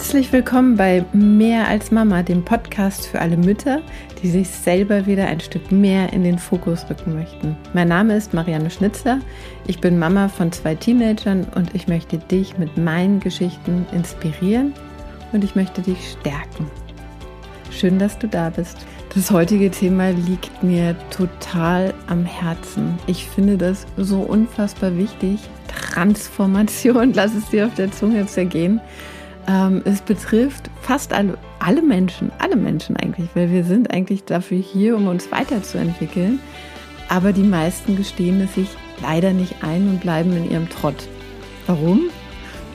[0.00, 3.82] Herzlich willkommen bei Mehr als Mama, dem Podcast für alle Mütter,
[4.22, 7.54] die sich selber wieder ein Stück mehr in den Fokus rücken möchten.
[7.74, 9.20] Mein Name ist Marianne Schnitzler.
[9.66, 14.72] Ich bin Mama von zwei Teenagern und ich möchte dich mit meinen Geschichten inspirieren
[15.32, 16.70] und ich möchte dich stärken.
[17.70, 18.78] Schön, dass du da bist.
[19.14, 22.98] Das heutige Thema liegt mir total am Herzen.
[23.06, 25.40] Ich finde das so unfassbar wichtig.
[25.68, 28.80] Transformation, lass es dir auf der Zunge zergehen.
[29.46, 34.58] Ähm, es betrifft fast alle, alle Menschen, alle Menschen eigentlich, weil wir sind eigentlich dafür
[34.58, 36.40] hier, um uns weiterzuentwickeln.
[37.08, 38.68] Aber die meisten gestehen es sich
[39.02, 41.08] leider nicht ein und bleiben in ihrem Trott.
[41.66, 42.02] Warum?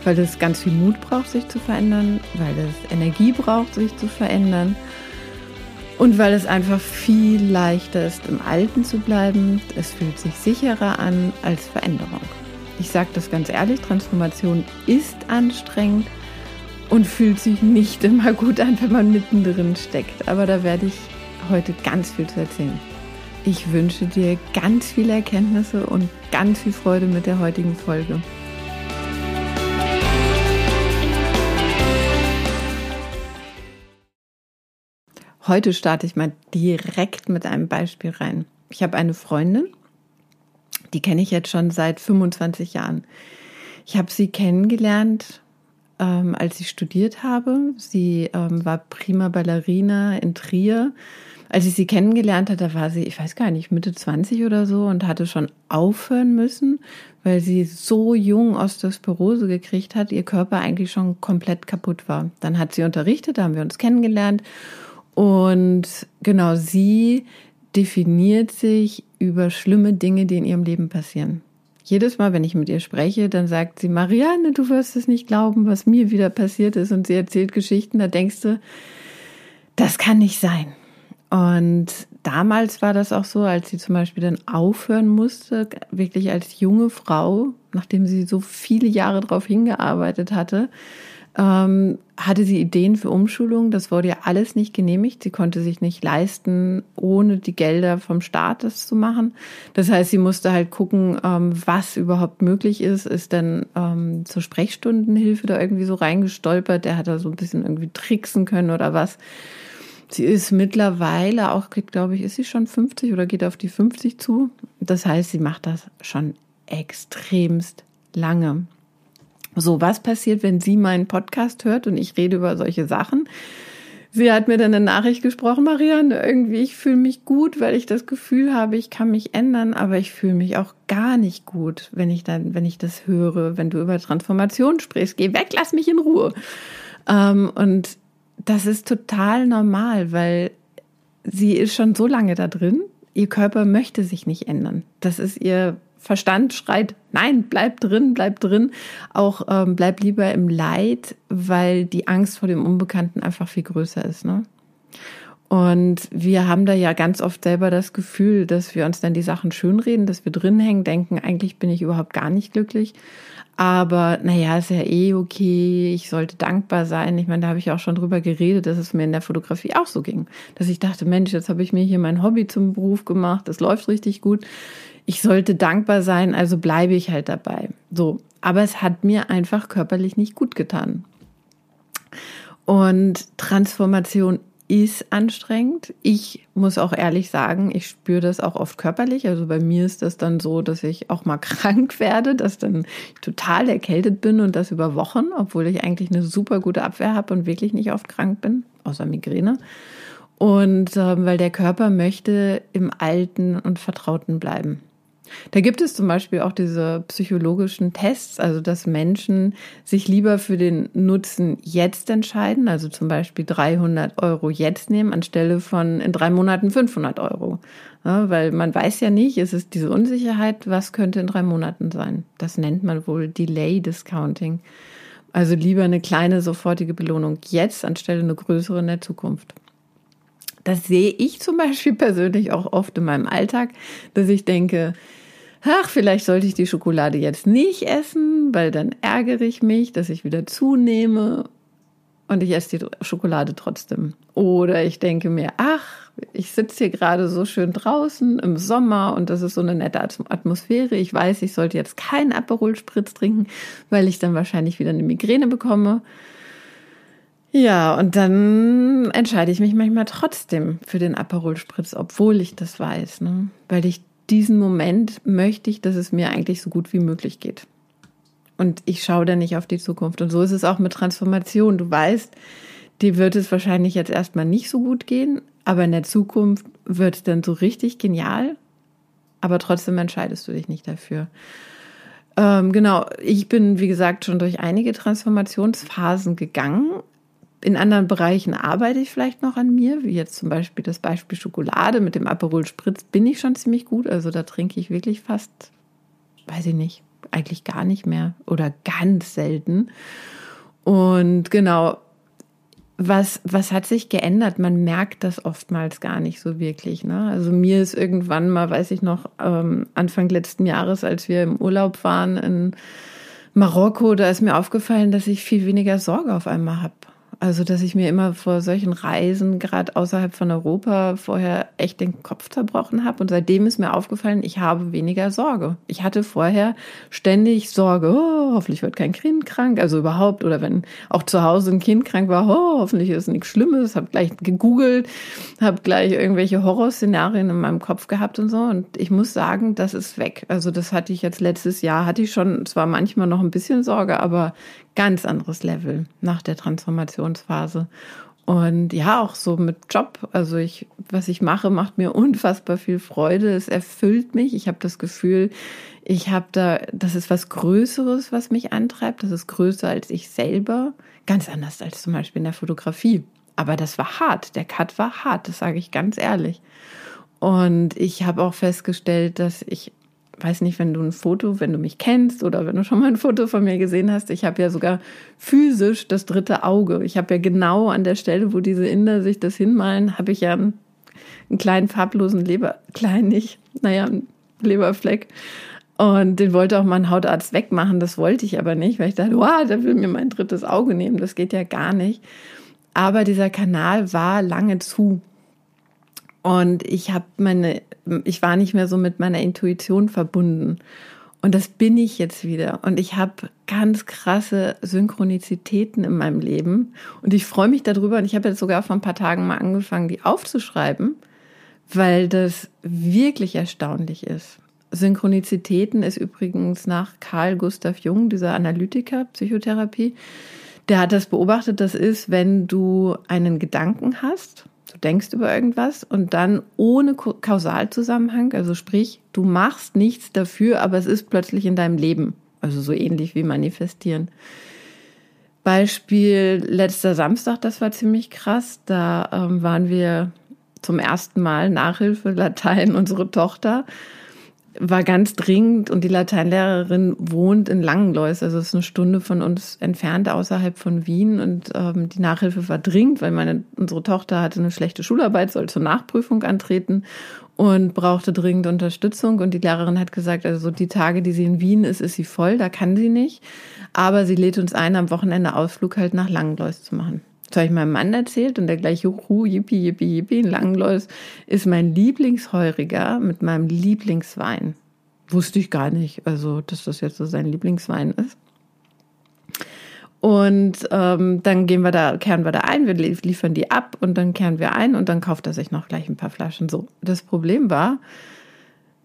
[0.03, 4.07] Weil es ganz viel Mut braucht, sich zu verändern, weil es Energie braucht, sich zu
[4.07, 4.75] verändern
[5.97, 9.61] und weil es einfach viel leichter ist, im Alten zu bleiben.
[9.75, 12.21] Es fühlt sich sicherer an als Veränderung.
[12.79, 16.07] Ich sage das ganz ehrlich, Transformation ist anstrengend
[16.89, 20.27] und fühlt sich nicht immer gut an, wenn man mittendrin steckt.
[20.27, 20.95] Aber da werde ich
[21.49, 22.79] heute ganz viel zu erzählen.
[23.45, 28.19] Ich wünsche dir ganz viele Erkenntnisse und ganz viel Freude mit der heutigen Folge.
[35.47, 38.45] Heute starte ich mal direkt mit einem Beispiel rein.
[38.69, 39.67] Ich habe eine Freundin,
[40.95, 43.05] die kenne ich jetzt schon seit 25 Jahren.
[43.85, 45.43] Ich habe sie kennengelernt
[45.99, 47.73] ähm, als ich studiert habe.
[47.77, 50.93] Sie ähm, war prima Ballerina in Trier.
[51.47, 54.87] Als ich sie kennengelernt hatte, war sie, ich weiß gar nicht, Mitte 20 oder so
[54.87, 56.79] und hatte schon aufhören müssen,
[57.23, 62.31] weil sie so jung Osteosporose gekriegt hat, ihr Körper eigentlich schon komplett kaputt war.
[62.39, 64.41] Dann hat sie unterrichtet, da haben wir uns kennengelernt
[65.13, 65.87] und
[66.23, 67.25] genau sie
[67.75, 71.41] definiert sich über schlimme Dinge, die in ihrem Leben passieren.
[71.87, 75.27] Jedes Mal, wenn ich mit ihr spreche, dann sagt sie, Marianne, du wirst es nicht
[75.27, 76.91] glauben, was mir wieder passiert ist.
[76.91, 78.59] Und sie erzählt Geschichten, da denkst du,
[79.75, 80.73] das kann nicht sein.
[81.29, 81.87] Und
[82.23, 86.89] damals war das auch so, als sie zum Beispiel dann aufhören musste, wirklich als junge
[86.89, 90.69] Frau, nachdem sie so viele Jahre darauf hingearbeitet hatte,
[91.37, 93.71] ähm, hatte sie Ideen für Umschulung.
[93.71, 95.23] Das wurde ja alles nicht genehmigt.
[95.23, 99.33] Sie konnte sich nicht leisten, ohne die Gelder vom Staat das zu machen.
[99.73, 103.05] Das heißt, sie musste halt gucken, ähm, was überhaupt möglich ist.
[103.05, 106.85] Ist dann ähm, zur Sprechstundenhilfe da irgendwie so reingestolpert.
[106.85, 109.17] Der hat da so ein bisschen irgendwie tricksen können oder was.
[110.07, 114.19] Sie ist mittlerweile auch, glaube ich, ist sie schon 50 oder geht auf die 50
[114.19, 114.51] zu.
[114.79, 116.35] Das heißt, sie macht das schon
[116.67, 118.67] extremst lange.
[119.55, 123.27] So, was passiert, wenn sie meinen Podcast hört und ich rede über solche Sachen?
[124.11, 127.85] Sie hat mir dann eine Nachricht gesprochen, Marianne, irgendwie, ich fühle mich gut, weil ich
[127.85, 131.89] das Gefühl habe, ich kann mich ändern, aber ich fühle mich auch gar nicht gut,
[131.91, 135.17] wenn ich dann, wenn ich das höre, wenn du über Transformation sprichst.
[135.17, 136.33] Geh weg, lass mich in Ruhe.
[137.09, 137.97] Ähm, und
[138.37, 140.51] das ist total normal, weil
[141.25, 142.83] sie ist schon so lange da drin.
[143.13, 144.83] Ihr Körper möchte sich nicht ändern.
[145.01, 148.69] Das ist ihr Verstand schreit, nein, bleib drin, bleib drin.
[149.11, 154.05] Auch ähm, bleib lieber im Leid, weil die Angst vor dem Unbekannten einfach viel größer
[154.05, 154.23] ist.
[154.23, 154.43] Ne?
[155.47, 159.23] Und wir haben da ja ganz oft selber das Gefühl, dass wir uns dann die
[159.23, 162.93] Sachen schönreden, dass wir drin hängen, denken, eigentlich bin ich überhaupt gar nicht glücklich.
[163.57, 167.17] Aber naja, ist ja eh okay, ich sollte dankbar sein.
[167.17, 169.75] Ich meine, da habe ich auch schon drüber geredet, dass es mir in der Fotografie
[169.75, 170.27] auch so ging.
[170.53, 173.59] Dass ich dachte, Mensch, jetzt habe ich mir hier mein Hobby zum Beruf gemacht, das
[173.59, 174.45] läuft richtig gut
[175.05, 177.69] ich sollte dankbar sein, also bleibe ich halt dabei.
[177.91, 181.05] So, aber es hat mir einfach körperlich nicht gut getan.
[182.65, 185.93] Und Transformation ist anstrengend.
[186.01, 189.27] Ich muss auch ehrlich sagen, ich spüre das auch oft körperlich.
[189.27, 192.87] Also bei mir ist das dann so, dass ich auch mal krank werde, dass dann
[193.21, 197.33] total erkältet bin und das über Wochen, obwohl ich eigentlich eine super gute Abwehr habe
[197.33, 199.59] und wirklich nicht oft krank bin, außer Migräne.
[200.37, 204.81] Und äh, weil der Körper möchte im Alten und Vertrauten bleiben.
[205.51, 210.57] Da gibt es zum Beispiel auch diese psychologischen Tests, also dass Menschen sich lieber für
[210.57, 216.29] den Nutzen jetzt entscheiden, also zum Beispiel 300 Euro jetzt nehmen, anstelle von in drei
[216.29, 217.59] Monaten 500 Euro.
[218.03, 221.91] Ja, weil man weiß ja nicht, es ist diese Unsicherheit, was könnte in drei Monaten
[221.91, 222.23] sein.
[222.37, 224.59] Das nennt man wohl Delay Discounting.
[225.33, 229.53] Also lieber eine kleine sofortige Belohnung jetzt anstelle eine größere in der Zukunft.
[230.65, 233.69] Das sehe ich zum Beispiel persönlich auch oft in meinem Alltag,
[234.13, 234.93] dass ich denke,
[235.65, 240.09] ach, vielleicht sollte ich die Schokolade jetzt nicht essen, weil dann ärgere ich mich, dass
[240.09, 241.45] ich wieder zunehme
[242.27, 244.13] und ich esse die Schokolade trotzdem.
[244.33, 249.29] Oder ich denke mir, ach, ich sitze hier gerade so schön draußen im Sommer und
[249.29, 250.95] das ist so eine nette Atmosphäre.
[250.95, 253.47] Ich weiß, ich sollte jetzt keinen Aperol Spritz trinken,
[253.89, 256.01] weil ich dann wahrscheinlich wieder eine Migräne bekomme.
[257.51, 262.79] Ja, und dann entscheide ich mich manchmal trotzdem für den Aperol Spritz, obwohl ich das
[262.79, 263.47] weiß, ne?
[263.69, 267.67] weil ich diesen Moment möchte ich, dass es mir eigentlich so gut wie möglich geht.
[268.57, 270.21] Und ich schaue da nicht auf die Zukunft.
[270.21, 271.77] Und so ist es auch mit Transformation.
[271.77, 272.31] Du weißt,
[273.01, 277.15] dir wird es wahrscheinlich jetzt erstmal nicht so gut gehen, aber in der Zukunft wird
[277.15, 278.55] es dann so richtig genial.
[279.41, 281.27] Aber trotzdem entscheidest du dich nicht dafür.
[282.37, 286.91] Ähm, genau, ich bin, wie gesagt, schon durch einige Transformationsphasen gegangen.
[287.65, 291.35] In anderen Bereichen arbeite ich vielleicht noch an mir, wie jetzt zum Beispiel das Beispiel
[291.35, 294.05] Schokolade mit dem Aperol Spritz bin ich schon ziemlich gut.
[294.05, 295.49] Also da trinke ich wirklich fast,
[296.45, 297.01] weiß ich nicht,
[297.31, 299.87] eigentlich gar nicht mehr oder ganz selten.
[300.83, 301.97] Und genau,
[302.99, 304.59] was, was hat sich geändert?
[304.59, 307.03] Man merkt das oftmals gar nicht so wirklich.
[307.03, 307.29] Ne?
[307.31, 311.55] Also mir ist irgendwann mal, weiß ich noch, ähm, Anfang letzten Jahres, als wir im
[311.55, 312.75] Urlaub waren in
[313.55, 316.93] Marokko, da ist mir aufgefallen, dass ich viel weniger Sorge auf einmal habe.
[317.39, 322.23] Also, dass ich mir immer vor solchen Reisen, gerade außerhalb von Europa, vorher echt den
[322.23, 323.21] Kopf zerbrochen habe.
[323.21, 325.75] Und seitdem ist mir aufgefallen, ich habe weniger Sorge.
[325.87, 326.75] Ich hatte vorher
[327.09, 330.43] ständig Sorge, oh, hoffentlich wird kein Kind krank, also überhaupt.
[330.43, 333.95] Oder wenn auch zu Hause ein Kind krank war, oh, hoffentlich ist nichts Schlimmes.
[333.95, 335.07] Habe gleich gegoogelt,
[335.59, 338.57] habe gleich irgendwelche Horrorszenarien in meinem Kopf gehabt und so.
[338.57, 340.45] Und ich muss sagen, das ist weg.
[340.47, 343.83] Also, das hatte ich jetzt letztes Jahr, hatte ich schon zwar manchmal noch ein bisschen
[343.83, 344.53] Sorge, aber
[344.95, 347.87] ganz anderes Level nach der Transformationsphase.
[348.45, 350.19] Und ja, auch so mit Job.
[350.31, 353.55] Also ich, was ich mache, macht mir unfassbar viel Freude.
[353.55, 354.53] Es erfüllt mich.
[354.53, 355.49] Ich habe das Gefühl,
[356.03, 359.23] ich habe da, das ist was Größeres, was mich antreibt.
[359.23, 360.93] Das ist größer als ich selber.
[361.25, 363.23] Ganz anders als zum Beispiel in der Fotografie.
[363.55, 364.55] Aber das war hart.
[364.55, 365.47] Der Cut war hart.
[365.47, 366.61] Das sage ich ganz ehrlich.
[367.39, 369.91] Und ich habe auch festgestellt, dass ich
[370.39, 373.07] weiß nicht, wenn du ein Foto, wenn du mich kennst oder wenn du schon mal
[373.07, 374.99] ein Foto von mir gesehen hast, ich habe ja sogar
[375.37, 377.03] physisch das dritte Auge.
[377.03, 380.41] Ich habe ja genau an der Stelle, wo diese Inder sich das hinmalen, habe ich
[380.41, 380.73] ja einen,
[381.49, 384.27] einen kleinen farblosen Leber, klein nicht, naja, einen
[384.61, 385.27] Leberfleck.
[385.97, 388.01] Und den wollte auch mein Hautarzt wegmachen.
[388.01, 390.93] Das wollte ich aber nicht, weil ich dachte, wow, der will mir mein drittes Auge
[390.93, 391.17] nehmen.
[391.17, 392.21] Das geht ja gar nicht.
[392.93, 395.21] Aber dieser Kanal war lange zu.
[396.45, 397.81] Und ich habe meine,
[398.23, 400.77] ich war nicht mehr so mit meiner Intuition verbunden.
[401.41, 402.81] Und das bin ich jetzt wieder.
[402.83, 406.93] Und ich habe ganz krasse Synchronizitäten in meinem Leben.
[407.23, 408.19] Und ich freue mich darüber.
[408.19, 411.15] Und ich habe jetzt sogar vor ein paar Tagen mal angefangen, die aufzuschreiben,
[411.91, 414.59] weil das wirklich erstaunlich ist.
[414.91, 420.13] Synchronizitäten ist übrigens nach Carl Gustav Jung, dieser Analytiker, Psychotherapie,
[420.89, 424.65] der hat das beobachtet, das ist, wenn du einen Gedanken hast
[424.95, 430.97] Du denkst über irgendwas und dann ohne Kausalzusammenhang, also sprich, du machst nichts dafür, aber
[430.97, 432.33] es ist plötzlich in deinem Leben.
[432.61, 434.29] Also so ähnlich wie manifestieren.
[435.65, 438.79] Beispiel letzter Samstag, das war ziemlich krass.
[438.85, 440.31] Da ähm, waren wir
[440.81, 443.83] zum ersten Mal Nachhilfe Latein, unsere Tochter
[444.79, 449.77] war ganz dringend und die Lateinlehrerin wohnt in Langenlois, also ist eine Stunde von uns
[449.79, 454.59] entfernt außerhalb von Wien und ähm, die Nachhilfe war dringend, weil meine unsere Tochter hatte
[454.59, 457.03] eine schlechte Schularbeit, soll zur Nachprüfung antreten
[457.55, 459.39] und brauchte dringend Unterstützung.
[459.39, 462.25] Und die Lehrerin hat gesagt, also die Tage, die sie in Wien ist, ist sie
[462.25, 463.43] voll, da kann sie nicht,
[463.93, 467.21] aber sie lädt uns ein, am Wochenende Ausflug halt nach Langenlois zu machen.
[467.49, 471.01] Das habe ich meinem Mann erzählt und der gleich, juhu, yippie, yippie, yippie, in
[471.47, 474.75] ist mein Lieblingsheuriger mit meinem Lieblingswein.
[475.29, 478.37] Wusste ich gar nicht, also dass das jetzt so sein Lieblingswein ist.
[480.21, 484.15] Und ähm, dann gehen wir da, kehren wir da ein, wir liefern die ab und
[484.17, 486.67] dann kehren wir ein und dann kauft er sich noch gleich ein paar Flaschen.
[486.67, 487.99] So, das Problem war,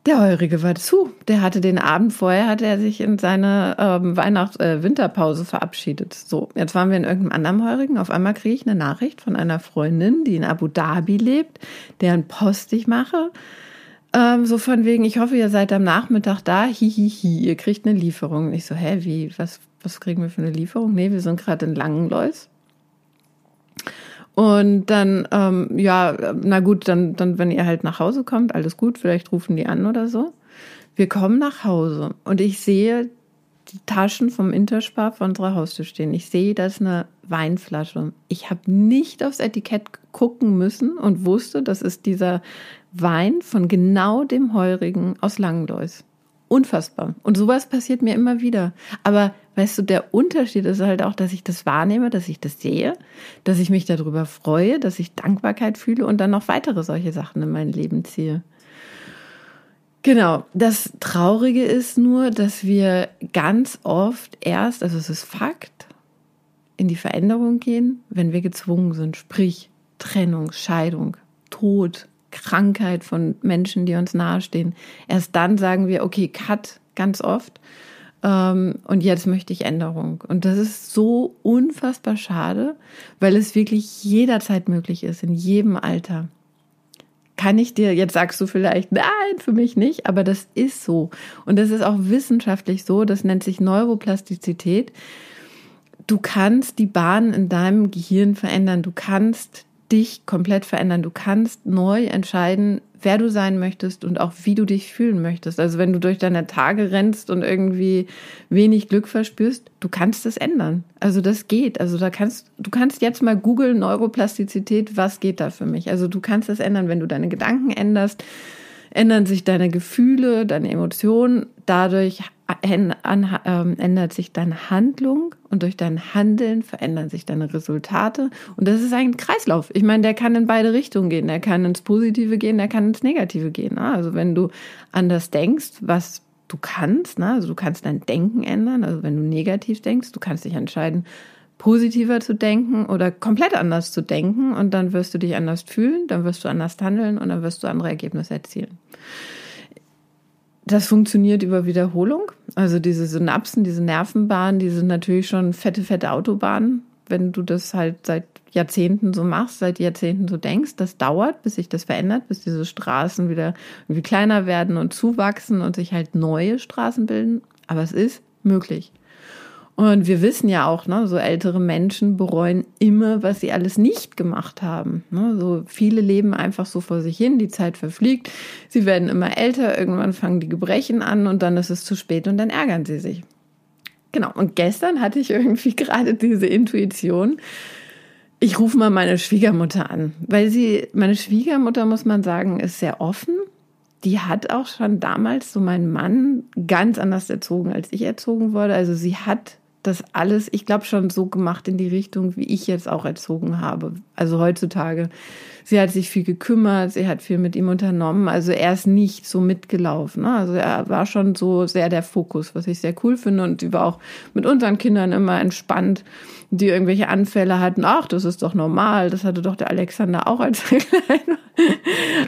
[0.06, 1.10] der Heurige war zu.
[1.28, 6.14] Der hatte den Abend vorher, hatte er sich in seine ähm, Weihnachts-Winterpause äh, verabschiedet.
[6.14, 7.98] So, jetzt waren wir in irgendeinem anderen Heurigen.
[7.98, 11.58] Auf einmal kriege ich eine Nachricht von einer Freundin, die in Abu Dhabi lebt,
[12.00, 13.30] deren Post ich mache.
[14.12, 16.64] Ähm, so von wegen, ich hoffe, ihr seid am Nachmittag da.
[16.64, 17.38] Hihihi, hi, hi.
[17.48, 18.48] ihr kriegt eine Lieferung.
[18.48, 20.94] Und ich so, hä, wie, was, was kriegen wir für eine Lieferung?
[20.94, 22.48] Nee, wir sind gerade in Langenlois.
[24.40, 28.78] Und dann, ähm, ja, na gut, dann, dann, wenn ihr halt nach Hause kommt, alles
[28.78, 30.32] gut, vielleicht rufen die an oder so.
[30.96, 33.10] Wir kommen nach Hause und ich sehe
[33.70, 36.14] die Taschen vom Interspar vor unserer Haustür stehen.
[36.14, 38.14] Ich sehe, da ist eine Weinflasche.
[38.28, 42.40] Ich habe nicht aufs Etikett gucken müssen und wusste, das ist dieser
[42.92, 46.02] Wein von genau dem Heurigen aus Langenlois.
[46.48, 47.14] Unfassbar.
[47.24, 48.72] Und sowas passiert mir immer wieder.
[49.04, 52.60] Aber weißt du, der Unterschied ist halt auch, dass ich das wahrnehme, dass ich das
[52.60, 52.94] sehe,
[53.44, 57.42] dass ich mich darüber freue, dass ich Dankbarkeit fühle und dann noch weitere solche Sachen
[57.42, 58.42] in mein Leben ziehe.
[60.02, 65.86] Genau, das Traurige ist nur, dass wir ganz oft erst, also es ist Fakt,
[66.78, 71.18] in die Veränderung gehen, wenn wir gezwungen sind, sprich Trennung, Scheidung,
[71.50, 74.74] Tod, Krankheit von Menschen, die uns nahestehen.
[75.06, 77.60] Erst dann sagen wir, okay, cut, ganz oft.
[78.22, 80.22] Ähm, und jetzt möchte ich Änderung.
[80.28, 82.76] Und das ist so unfassbar schade,
[83.18, 86.28] weil es wirklich jederzeit möglich ist, in jedem Alter.
[87.36, 91.08] Kann ich dir, jetzt sagst du vielleicht, nein, für mich nicht, aber das ist so.
[91.46, 94.92] Und das ist auch wissenschaftlich so, das nennt sich Neuroplastizität.
[96.06, 98.82] Du kannst die Bahn in deinem Gehirn verändern.
[98.82, 101.02] Du kannst dich komplett verändern.
[101.02, 105.58] Du kannst neu entscheiden, wer du sein möchtest und auch wie du dich fühlen möchtest.
[105.58, 108.06] Also wenn du durch deine Tage rennst und irgendwie
[108.50, 110.84] wenig Glück verspürst, du kannst es ändern.
[111.00, 111.80] Also das geht.
[111.80, 115.90] Also da kannst du kannst jetzt mal googeln Neuroplastizität, was geht da für mich?
[115.90, 118.22] Also du kannst es ändern, wenn du deine Gedanken änderst,
[118.90, 121.46] ändern sich deine Gefühle, deine Emotionen.
[121.66, 122.22] Dadurch
[122.62, 128.30] ähm, ändert sich deine Handlung und durch dein Handeln verändern sich deine Resultate.
[128.56, 129.70] Und das ist ein Kreislauf.
[129.74, 131.28] Ich meine, der kann in beide Richtungen gehen.
[131.28, 133.76] Der kann ins Positive gehen, der kann ins Negative gehen.
[133.76, 133.82] Ne?
[133.82, 134.48] Also wenn du
[134.92, 137.34] anders denkst, was du kannst, ne?
[137.34, 138.82] also du kannst dein Denken ändern.
[138.82, 141.04] Also wenn du negativ denkst, du kannst dich entscheiden,
[141.60, 146.06] positiver zu denken oder komplett anders zu denken und dann wirst du dich anders fühlen,
[146.08, 148.78] dann wirst du anders handeln und dann wirst du andere Ergebnisse erzielen.
[150.64, 152.32] Das funktioniert über Wiederholung.
[152.54, 156.82] Also diese Synapsen, diese Nervenbahnen, die sind natürlich schon fette, fette Autobahnen.
[157.08, 161.56] Wenn du das halt seit Jahrzehnten so machst, seit Jahrzehnten so denkst, das dauert, bis
[161.56, 163.52] sich das verändert, bis diese Straßen wieder
[163.86, 167.42] irgendwie kleiner werden und zuwachsen und sich halt neue Straßen bilden.
[167.66, 168.92] Aber es ist möglich.
[169.80, 174.14] Und wir wissen ja auch, ne, so ältere Menschen bereuen immer, was sie alles nicht
[174.14, 175.04] gemacht haben.
[175.10, 175.38] Ne?
[175.40, 178.30] So viele leben einfach so vor sich hin, die Zeit verfliegt,
[178.68, 182.28] sie werden immer älter, irgendwann fangen die Gebrechen an und dann ist es zu spät
[182.28, 183.22] und dann ärgern sie sich.
[184.12, 187.38] Genau, und gestern hatte ich irgendwie gerade diese Intuition,
[188.38, 193.00] ich rufe mal meine Schwiegermutter an, weil sie, meine Schwiegermutter, muss man sagen, ist sehr
[193.00, 193.34] offen.
[194.04, 198.74] Die hat auch schon damals so meinen Mann ganz anders erzogen, als ich erzogen wurde.
[198.74, 202.66] Also sie hat das alles, ich glaube, schon so gemacht in die Richtung, wie ich
[202.66, 203.94] jetzt auch erzogen habe.
[204.14, 205.08] Also heutzutage.
[205.64, 208.28] Sie hat sich viel gekümmert, sie hat viel mit ihm unternommen.
[208.28, 210.24] Also er ist nicht so mitgelaufen.
[210.24, 210.34] Ne?
[210.34, 213.44] Also er war schon so sehr der Fokus, was ich sehr cool finde.
[213.44, 213.98] Und sie war auch
[214.34, 216.04] mit unseren Kindern immer entspannt,
[216.50, 217.84] die irgendwelche Anfälle hatten.
[217.84, 219.08] Ach, das ist doch normal.
[219.08, 221.38] Das hatte doch der Alexander auch als klein.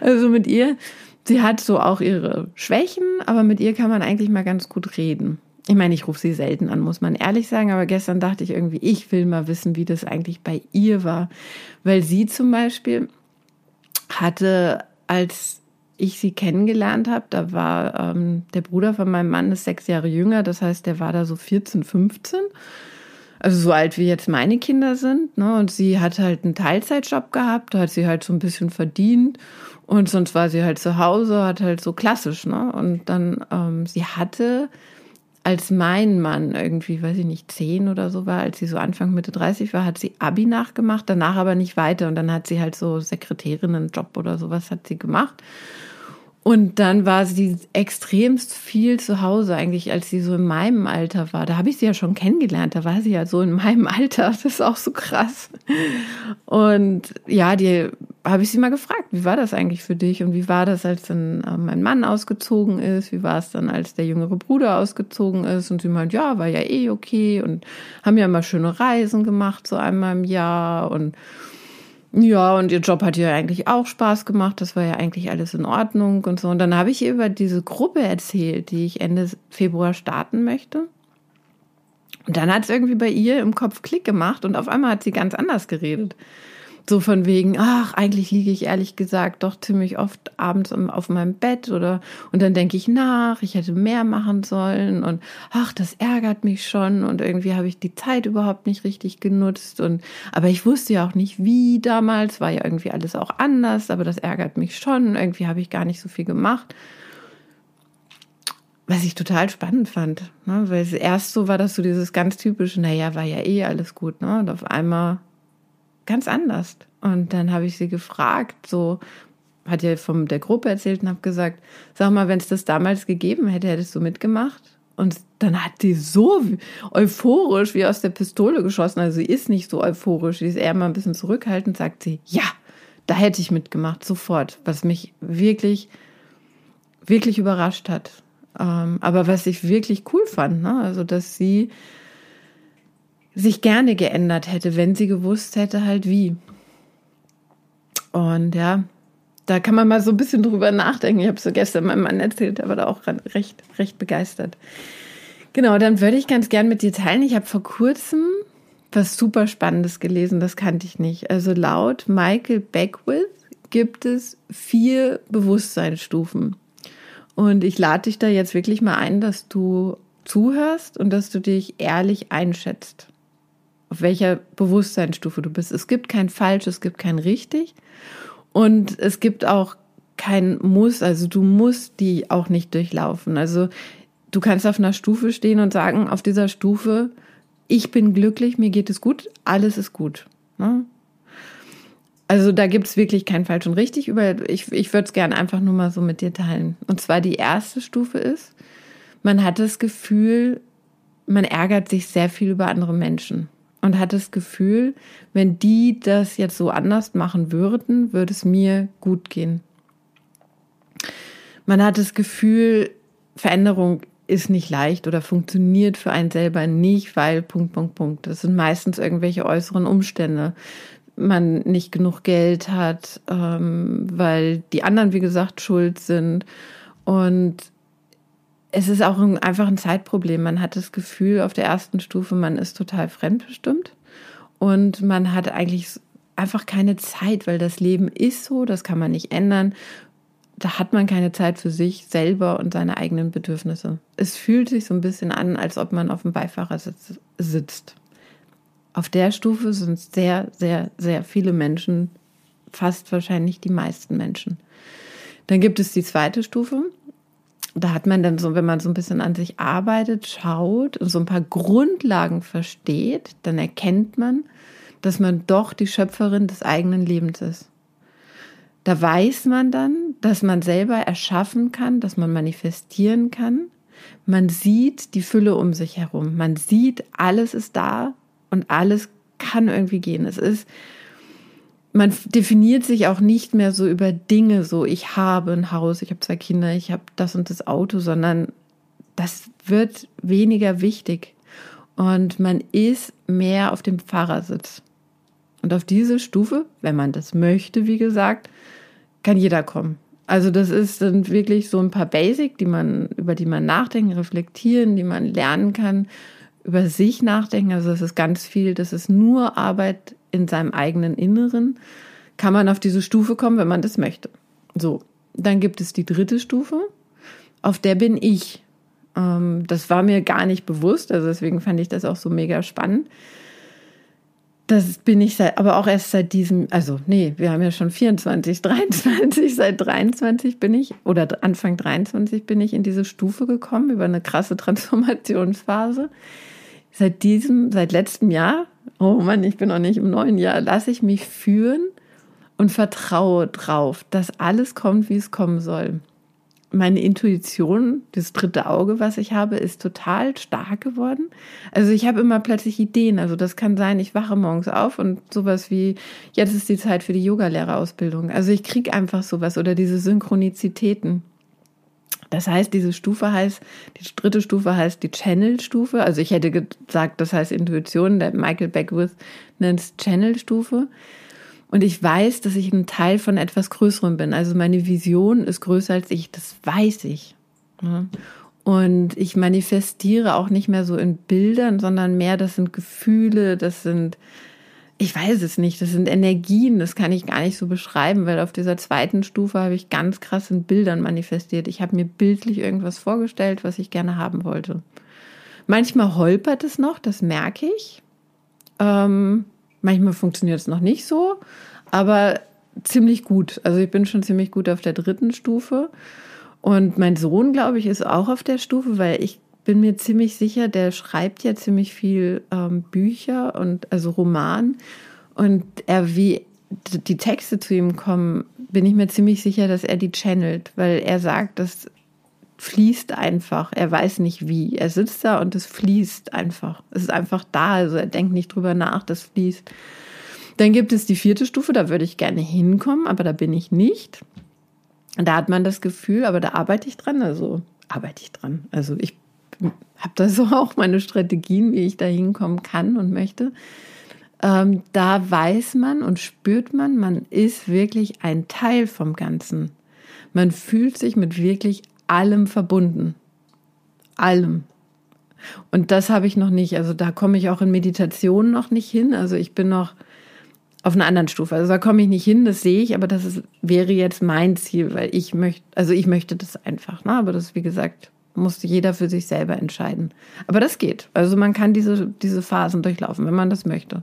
[0.01, 0.77] Also mit ihr,
[1.25, 4.97] sie hat so auch ihre Schwächen, aber mit ihr kann man eigentlich mal ganz gut
[4.97, 5.39] reden.
[5.69, 8.51] Ich meine, ich rufe sie selten an, muss man ehrlich sagen, aber gestern dachte ich
[8.51, 11.29] irgendwie, ich will mal wissen, wie das eigentlich bei ihr war.
[11.85, 13.09] Weil sie zum Beispiel
[14.11, 15.61] hatte, als
[15.99, 20.09] ich sie kennengelernt habe, da war ähm, der Bruder von meinem Mann ist sechs Jahre
[20.09, 22.41] jünger, das heißt, der war da so 14, 15.
[23.39, 25.37] Also so alt wie jetzt meine Kinder sind.
[25.37, 25.57] Ne?
[25.59, 29.39] Und sie hat halt einen Teilzeitjob gehabt, da hat sie halt so ein bisschen verdient.
[29.85, 32.47] Und sonst war sie halt zu Hause, hat halt so klassisch.
[32.47, 32.73] Ne?
[32.73, 34.69] Und dann, ähm, sie hatte
[35.45, 39.13] als mein Mann irgendwie, weiß ich nicht, zehn oder so war, als sie so Anfang
[39.13, 42.61] Mitte 30 war, hat sie Abi nachgemacht, danach aber nicht weiter und dann hat sie
[42.61, 45.43] halt so Sekretärinnenjob oder sowas hat sie gemacht.
[46.45, 51.33] Und dann war sie extremst viel zu Hause, eigentlich, als sie so in meinem Alter
[51.33, 51.47] war.
[51.47, 52.75] Da habe ich sie ja schon kennengelernt.
[52.75, 54.27] Da war sie ja so in meinem Alter.
[54.29, 55.51] Das ist auch so krass.
[56.45, 57.91] Und ja, die
[58.25, 60.23] habe ich sie mal gefragt, wie war das eigentlich für dich?
[60.23, 63.11] Und wie war das, als dann äh, mein Mann ausgezogen ist?
[63.11, 65.71] Wie war es dann, als der jüngere Bruder ausgezogen ist?
[65.71, 67.43] Und sie meint, ja, war ja eh okay.
[67.43, 67.65] Und
[68.05, 70.93] haben ja mal schöne Reisen gemacht, so einmal im Jahr.
[70.93, 71.17] Und
[72.13, 74.61] ja, und ihr Job hat ihr eigentlich auch Spaß gemacht.
[74.61, 76.49] Das war ja eigentlich alles in Ordnung und so.
[76.49, 80.87] Und dann habe ich ihr über diese Gruppe erzählt, die ich Ende Februar starten möchte.
[82.27, 85.03] Und dann hat es irgendwie bei ihr im Kopf Klick gemacht und auf einmal hat
[85.03, 86.15] sie ganz anders geredet.
[86.89, 91.35] So von wegen, ach, eigentlich liege ich ehrlich gesagt doch ziemlich oft abends auf meinem
[91.35, 92.01] Bett oder
[92.33, 96.69] und dann denke ich nach, ich hätte mehr machen sollen und ach, das ärgert mich
[96.69, 100.95] schon und irgendwie habe ich die Zeit überhaupt nicht richtig genutzt und aber ich wusste
[100.95, 104.77] ja auch nicht wie damals, war ja irgendwie alles auch anders, aber das ärgert mich
[104.79, 106.75] schon, irgendwie habe ich gar nicht so viel gemacht.
[108.89, 110.65] Was ich total spannend fand, ne?
[110.67, 114.21] weil erst so war das so dieses ganz typische, naja, war ja eh alles gut,
[114.21, 114.41] ne?
[114.41, 115.21] Und auf einmal
[116.07, 116.77] ganz anders.
[117.01, 119.01] Und dann habe ich sie gefragt, so
[119.67, 121.63] hat ja von der Gruppe erzählt und habe gesagt,
[121.95, 124.63] sag mal, wenn es das damals gegeben hätte, hättest du mitgemacht?
[124.97, 126.43] Und dann hat die so
[126.93, 129.01] euphorisch wie aus der Pistole geschossen.
[129.01, 132.21] Also sie ist nicht so euphorisch, sie ist eher mal ein bisschen zurückhaltend, sagt sie,
[132.27, 132.45] ja,
[133.07, 134.59] da hätte ich mitgemacht, sofort.
[134.65, 135.89] Was mich wirklich,
[137.05, 138.23] wirklich überrascht hat.
[138.59, 140.81] Ähm, aber was ich wirklich cool fand, ne?
[140.83, 141.71] also dass sie
[143.35, 146.37] sich gerne geändert hätte, wenn sie gewusst hätte, halt wie.
[148.13, 148.85] Und ja,
[149.47, 151.21] da kann man mal so ein bisschen drüber nachdenken.
[151.21, 153.01] Ich habe es so gestern meinem Mann erzählt, war da auch
[153.35, 154.57] recht, recht begeistert.
[155.53, 157.23] Genau, dann würde ich ganz gern mit dir teilen.
[157.23, 158.27] Ich habe vor kurzem
[158.95, 161.31] was super Spannendes gelesen, das kannte ich nicht.
[161.31, 163.27] Also laut Michael Beckwith
[163.71, 166.57] gibt es vier Bewusstseinsstufen.
[167.35, 171.41] Und ich lade dich da jetzt wirklich mal ein, dass du zuhörst und dass du
[171.41, 173.09] dich ehrlich einschätzt,
[173.93, 175.71] auf welcher Bewusstseinsstufe du bist.
[175.71, 177.75] Es gibt kein falsch, es gibt kein richtig
[178.53, 179.77] und es gibt auch
[180.17, 183.37] kein muss, also du musst die auch nicht durchlaufen.
[183.37, 183.69] Also
[184.31, 187.11] du kannst auf einer Stufe stehen und sagen, auf dieser Stufe,
[187.69, 190.25] ich bin glücklich, mir geht es gut, alles ist gut.
[190.57, 190.87] Ne?
[192.29, 194.09] Also da gibt es wirklich kein falsch und richtig.
[194.09, 196.79] Über, ich ich würde es gerne einfach nur mal so mit dir teilen.
[196.87, 198.55] Und zwar die erste Stufe ist,
[199.23, 200.63] man hat das Gefühl,
[201.27, 203.51] man ärgert sich sehr viel über andere Menschen
[203.83, 204.95] und hat das Gefühl,
[205.35, 209.61] wenn die das jetzt so anders machen würden, würde es mir gut gehen.
[211.67, 212.91] Man hat das Gefühl,
[213.37, 218.27] Veränderung ist nicht leicht oder funktioniert für einen selber nicht, weil Punkt, Punkt, Punkt.
[218.27, 220.55] Das sind meistens irgendwelche äußeren Umstände
[221.17, 226.47] man nicht genug Geld hat, ähm, weil die anderen, wie gesagt, schuld sind.
[227.05, 227.57] Und
[228.73, 230.43] es ist auch ein, einfach ein Zeitproblem.
[230.43, 233.93] Man hat das Gefühl auf der ersten Stufe, man ist total fremdbestimmt
[234.59, 236.01] und man hat eigentlich
[236.37, 239.75] einfach keine Zeit, weil das Leben ist so, das kann man nicht ändern.
[240.57, 243.99] Da hat man keine Zeit für sich selber und seine eigenen Bedürfnisse.
[244.17, 247.95] Es fühlt sich so ein bisschen an, als ob man auf dem Beifahrersitz sitzt.
[248.95, 252.11] Auf der Stufe sind sehr, sehr, sehr viele Menschen,
[252.73, 254.59] fast wahrscheinlich die meisten Menschen.
[255.49, 256.85] Dann gibt es die zweite Stufe.
[257.75, 261.09] Da hat man dann so, wenn man so ein bisschen an sich arbeitet, schaut und
[261.09, 264.45] so ein paar Grundlagen versteht, dann erkennt man,
[265.01, 267.69] dass man doch die Schöpferin des eigenen Lebens ist.
[268.85, 273.69] Da weiß man dann, dass man selber erschaffen kann, dass man manifestieren kann.
[274.27, 276.37] Man sieht die Fülle um sich herum.
[276.37, 278.15] Man sieht, alles ist da,
[278.53, 279.09] und alles
[279.39, 280.27] kann irgendwie gehen.
[280.27, 280.69] Es ist,
[281.93, 286.11] man definiert sich auch nicht mehr so über Dinge, so ich habe ein Haus, ich
[286.11, 288.49] habe zwei Kinder, ich habe das und das Auto, sondern
[289.15, 291.35] das wird weniger wichtig.
[291.97, 294.83] Und man ist mehr auf dem Fahrersitz.
[295.61, 298.49] Und auf diese Stufe, wenn man das möchte, wie gesagt,
[299.23, 299.99] kann jeder kommen.
[300.27, 304.13] Also das ist sind wirklich so ein paar Basic, die man, über die man nachdenken,
[304.13, 306.09] reflektieren, die man lernen kann,
[306.65, 307.73] über sich nachdenken.
[307.73, 311.79] Also das ist ganz viel, das ist nur Arbeit in seinem eigenen Inneren.
[312.37, 314.31] Kann man auf diese Stufe kommen, wenn man das möchte.
[314.75, 315.03] So,
[315.35, 316.81] dann gibt es die dritte Stufe,
[317.61, 318.63] auf der bin ich.
[319.17, 322.63] Ähm, das war mir gar nicht bewusst, also deswegen fand ich das auch so mega
[322.63, 323.09] spannend.
[324.67, 327.91] Das bin ich seit, aber auch erst seit diesem, also nee, wir haben ja schon
[327.91, 333.91] 24, 23, seit 23 bin ich, oder Anfang 23 bin ich in diese Stufe gekommen
[333.91, 336.09] über eine krasse Transformationsphase
[336.93, 338.67] seit diesem, seit letztem Jahr,
[338.99, 341.89] oh Mann, ich bin noch nicht im neuen Jahr, lasse ich mich führen
[342.57, 346.01] und vertraue drauf, dass alles kommt, wie es kommen soll.
[346.75, 351.29] Meine Intuition, das dritte Auge, was ich habe, ist total stark geworden.
[351.71, 353.19] Also ich habe immer plötzlich Ideen.
[353.19, 355.97] Also das kann sein, ich wache morgens auf und sowas wie,
[356.33, 358.31] jetzt ist die Zeit für die Yogalehrerausbildung.
[358.31, 361.23] Also ich kriege einfach sowas oder diese Synchronizitäten.
[362.33, 363.61] Das heißt, diese Stufe heißt,
[364.01, 366.03] die dritte Stufe heißt die Channel-Stufe.
[366.03, 368.21] Also ich hätte gesagt, das heißt Intuition.
[368.21, 369.11] Der Michael Beckwith
[369.59, 370.89] nennt es Channel-Stufe.
[371.69, 374.33] Und ich weiß, dass ich ein Teil von etwas Größerem bin.
[374.33, 376.31] Also meine Vision ist größer als ich.
[376.31, 377.35] Das weiß ich.
[378.65, 383.83] Und ich manifestiere auch nicht mehr so in Bildern, sondern mehr, das sind Gefühle, das
[383.83, 384.17] sind
[385.03, 388.39] ich weiß es nicht, das sind Energien, das kann ich gar nicht so beschreiben, weil
[388.39, 391.67] auf dieser zweiten Stufe habe ich ganz krass in Bildern manifestiert.
[391.67, 394.81] Ich habe mir bildlich irgendwas vorgestellt, was ich gerne haben wollte.
[395.67, 398.01] Manchmal holpert es noch, das merke ich.
[398.79, 399.45] Ähm,
[399.81, 401.41] manchmal funktioniert es noch nicht so,
[401.91, 402.39] aber
[402.85, 403.61] ziemlich gut.
[403.65, 405.91] Also ich bin schon ziemlich gut auf der dritten Stufe.
[406.61, 410.37] Und mein Sohn, glaube ich, ist auch auf der Stufe, weil ich bin mir ziemlich
[410.37, 414.77] sicher, der schreibt ja ziemlich viel ähm, Bücher und also Roman.
[415.35, 416.45] Und er, wie
[417.07, 421.01] die Texte zu ihm kommen, bin ich mir ziemlich sicher, dass er die channelt, weil
[421.01, 421.91] er sagt, das
[422.59, 423.73] fließt einfach.
[423.75, 424.77] Er weiß nicht wie.
[424.77, 426.83] Er sitzt da und es fließt einfach.
[426.91, 427.75] Es ist einfach da.
[427.75, 429.71] Also er denkt nicht drüber nach, das fließt.
[430.59, 433.73] Dann gibt es die vierte Stufe, da würde ich gerne hinkommen, aber da bin ich
[433.73, 434.25] nicht.
[435.17, 437.23] Da hat man das Gefühl, aber da arbeite ich dran.
[437.23, 438.65] Also arbeite ich dran.
[438.71, 439.17] Also ich
[439.99, 443.53] habe da so auch meine Strategien, wie ich da hinkommen kann und möchte.
[444.43, 449.71] Ähm, da weiß man und spürt man, man ist wirklich ein Teil vom Ganzen.
[450.33, 453.15] Man fühlt sich mit wirklich allem verbunden.
[454.17, 454.65] Allem.
[455.71, 456.77] Und das habe ich noch nicht.
[456.77, 459.15] Also da komme ich auch in Meditation noch nicht hin.
[459.15, 459.95] Also ich bin noch
[460.83, 461.55] auf einer anderen Stufe.
[461.55, 464.57] Also da komme ich nicht hin, das sehe ich, aber das ist, wäre jetzt mein
[464.57, 467.05] Ziel, weil ich möchte, also ich möchte das einfach.
[467.05, 467.13] Ne?
[467.13, 470.13] Aber das, wie gesagt, muss jeder für sich selber entscheiden.
[470.47, 471.09] Aber das geht.
[471.15, 474.03] Also man kann diese, diese Phasen durchlaufen, wenn man das möchte.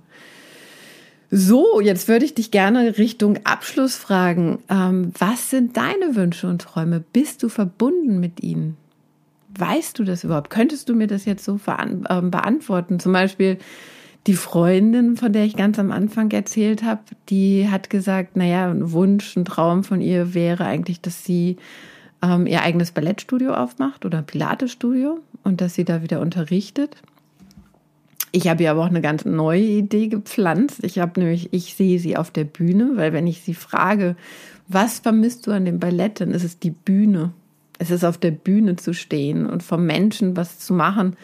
[1.32, 4.60] So, jetzt würde ich dich gerne Richtung Abschluss fragen.
[4.70, 7.04] Ähm, was sind deine Wünsche und Träume?
[7.14, 8.78] Bist du verbunden mit ihnen?
[9.56, 10.50] Weißt du das überhaupt?
[10.50, 13.00] Könntest du mir das jetzt so äh, beantworten?
[13.00, 13.60] Zum Beispiel
[14.26, 18.92] die Freundin, von der ich ganz am Anfang erzählt habe, die hat gesagt, naja, ein
[18.92, 21.58] Wunsch, ein Traum von ihr wäre eigentlich, dass sie
[22.22, 26.98] ähm, ihr eigenes Ballettstudio aufmacht oder Pilatestudio und dass sie da wieder unterrichtet.
[28.32, 30.84] Ich habe ihr aber auch eine ganz neue Idee gepflanzt.
[30.84, 34.16] Ich habe nämlich, ich sehe sie auf der Bühne, weil wenn ich sie frage,
[34.68, 37.34] was vermisst du an dem Ballett, dann ist es die Bühne.
[37.80, 41.16] Es ist auf der Bühne zu stehen und vom Menschen was zu machen.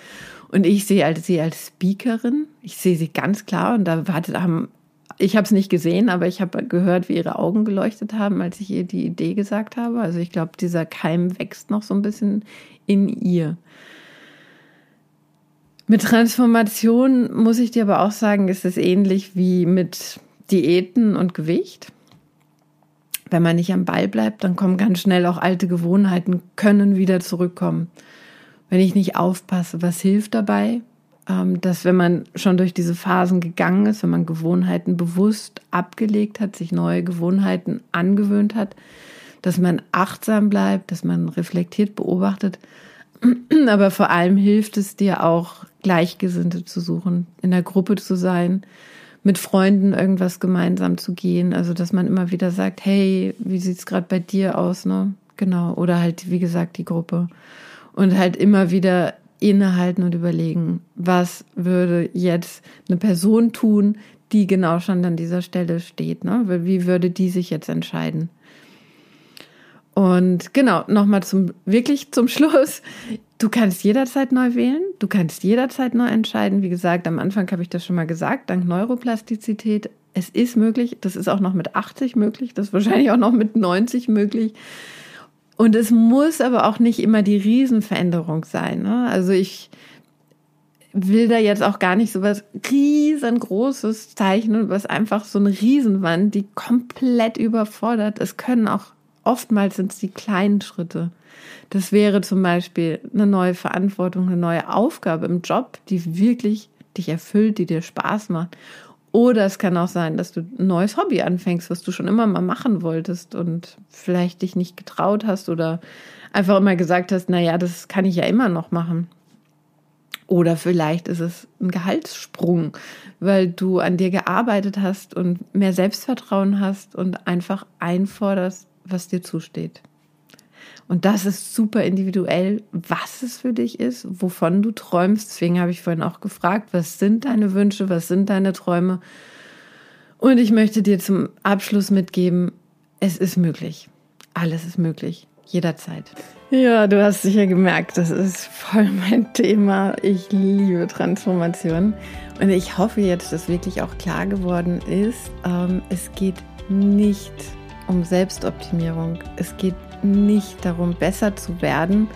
[0.50, 2.48] Und ich sehe sie als Speakerin.
[2.62, 4.70] Ich sehe sie ganz klar und da haben
[5.18, 8.60] ich habe es nicht gesehen, aber ich habe gehört, wie ihre Augen geleuchtet haben, als
[8.60, 10.02] ich ihr die Idee gesagt habe.
[10.02, 12.44] Also ich glaube, dieser Keim wächst noch so ein bisschen
[12.86, 13.58] in ihr.
[15.88, 20.20] Mit Transformation muss ich dir aber auch sagen, ist es ähnlich wie mit
[20.52, 21.92] Diäten und Gewicht.
[23.30, 27.20] Wenn man nicht am Ball bleibt, dann kommen ganz schnell auch alte Gewohnheiten, können wieder
[27.20, 27.90] zurückkommen.
[28.70, 30.82] Wenn ich nicht aufpasse, was hilft dabei?
[31.28, 36.40] Ähm, dass wenn man schon durch diese Phasen gegangen ist, wenn man Gewohnheiten bewusst abgelegt
[36.40, 38.76] hat, sich neue Gewohnheiten angewöhnt hat,
[39.42, 42.60] dass man achtsam bleibt, dass man reflektiert beobachtet.
[43.68, 48.64] Aber vor allem hilft es dir auch, Gleichgesinnte zu suchen, in der Gruppe zu sein,
[49.24, 51.54] mit Freunden irgendwas gemeinsam zu gehen.
[51.54, 55.14] Also, dass man immer wieder sagt, hey, wie sieht's gerade bei dir aus, ne?
[55.38, 55.74] Genau.
[55.74, 57.28] Oder halt, wie gesagt, die Gruppe.
[57.94, 63.98] Und halt immer wieder innehalten und überlegen, was würde jetzt eine Person tun,
[64.32, 66.24] die genau schon an dieser Stelle steht.
[66.24, 66.44] Ne?
[66.66, 68.30] Wie würde die sich jetzt entscheiden?
[69.94, 72.82] Und genau, nochmal zum, wirklich zum Schluss.
[73.38, 74.82] Du kannst jederzeit neu wählen.
[75.00, 76.62] Du kannst jederzeit neu entscheiden.
[76.62, 79.90] Wie gesagt, am Anfang habe ich das schon mal gesagt, dank Neuroplastizität.
[80.14, 80.98] Es ist möglich.
[81.00, 82.54] Das ist auch noch mit 80 möglich.
[82.54, 84.54] Das ist wahrscheinlich auch noch mit 90 möglich.
[85.58, 88.84] Und es muss aber auch nicht immer die Riesenveränderung sein.
[88.84, 89.08] Ne?
[89.10, 89.70] Also ich
[90.92, 96.34] will da jetzt auch gar nicht so was riesengroßes zeichnen, was einfach so eine Riesenwand,
[96.36, 98.20] die komplett überfordert.
[98.20, 98.94] Es können auch
[99.26, 101.12] oftmals sind es die kleinen Schritte.
[101.70, 107.10] Das wäre zum Beispiel eine neue Verantwortung, eine neue Aufgabe im Job, die wirklich dich
[107.10, 108.56] erfüllt, die dir Spaß macht.
[109.16, 112.28] Oder es kann auch sein, dass du ein neues Hobby anfängst, was du schon immer
[112.28, 115.80] mal machen wolltest und vielleicht dich nicht getraut hast oder
[116.34, 119.08] einfach immer gesagt hast, na ja, das kann ich ja immer noch machen.
[120.28, 122.76] Oder vielleicht ist es ein Gehaltssprung,
[123.22, 129.24] weil du an dir gearbeitet hast und mehr Selbstvertrauen hast und einfach einforderst, was dir
[129.24, 129.82] zusteht.
[130.88, 135.30] Und das ist super individuell, was es für dich ist, wovon du träumst.
[135.30, 139.00] Deswegen habe ich vorhin auch gefragt, was sind deine Wünsche, was sind deine Träume?
[140.18, 142.52] Und ich möchte dir zum Abschluss mitgeben,
[143.00, 143.90] es ist möglich.
[144.34, 145.28] Alles ist möglich.
[145.46, 146.12] Jederzeit.
[146.52, 149.96] Ja, du hast sicher gemerkt, das ist voll mein Thema.
[150.02, 151.94] Ich liebe Transformation.
[152.40, 156.36] Und ich hoffe jetzt, dass wirklich auch klar geworden ist, ähm, es geht
[156.70, 157.34] nicht
[157.88, 159.20] um Selbstoptimierung.
[159.38, 162.08] Es geht nicht darum, besser zu werden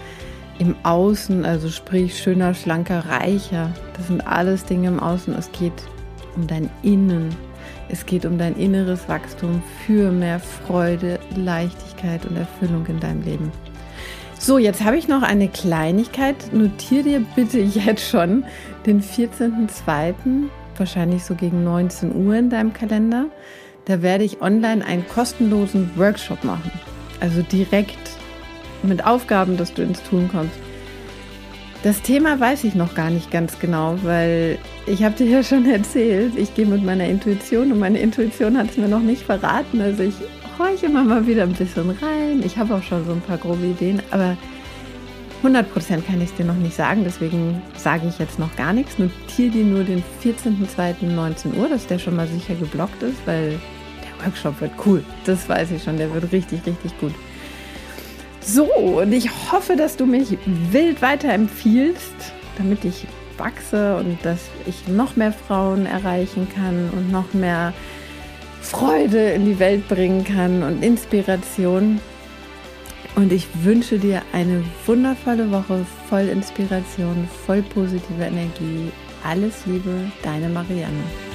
[0.59, 3.71] im Außen, also sprich schöner, schlanker, reicher.
[3.95, 5.33] Das sind alles Dinge im Außen.
[5.33, 5.73] Es geht
[6.35, 7.35] um dein Innen.
[7.87, 13.51] Es geht um dein inneres Wachstum für mehr Freude, Leichtigkeit und Erfüllung in deinem Leben.
[14.37, 16.53] So, jetzt habe ich noch eine Kleinigkeit.
[16.53, 18.45] Notier dir bitte jetzt schon
[18.85, 20.13] den 14.02.,
[20.77, 23.25] wahrscheinlich so gegen 19 Uhr in deinem Kalender.
[23.85, 26.71] Da werde ich online einen kostenlosen Workshop machen.
[27.19, 27.97] Also direkt
[28.83, 30.57] mit Aufgaben, dass du ins Tun kommst.
[31.83, 35.65] Das Thema weiß ich noch gar nicht ganz genau, weil ich habe dir ja schon
[35.65, 39.79] erzählt, ich gehe mit meiner Intuition und meine Intuition hat es mir noch nicht verraten.
[39.79, 40.15] Also ich
[40.57, 42.43] horche immer mal wieder ein bisschen rein.
[42.45, 44.35] Ich habe auch schon so ein paar grobe Ideen, aber
[45.41, 48.99] 100% kann ich es dir noch nicht sagen, deswegen sage ich jetzt noch gar nichts.
[48.99, 53.57] Notiere dir nur den 14.02.19 Uhr, dass der schon mal sicher geblockt ist, weil
[54.23, 55.03] Workshop wird cool.
[55.25, 57.13] Das weiß ich schon, der wird richtig, richtig gut.
[58.41, 60.37] So, und ich hoffe, dass du mich
[60.71, 63.05] wild weiterempfiehlst, damit ich
[63.37, 67.73] wachse und dass ich noch mehr Frauen erreichen kann und noch mehr
[68.61, 71.99] Freude in die Welt bringen kann und Inspiration.
[73.15, 78.91] Und ich wünsche dir eine wundervolle Woche voll Inspiration, voll positive Energie.
[79.23, 81.28] Alles Liebe, deine Marianne.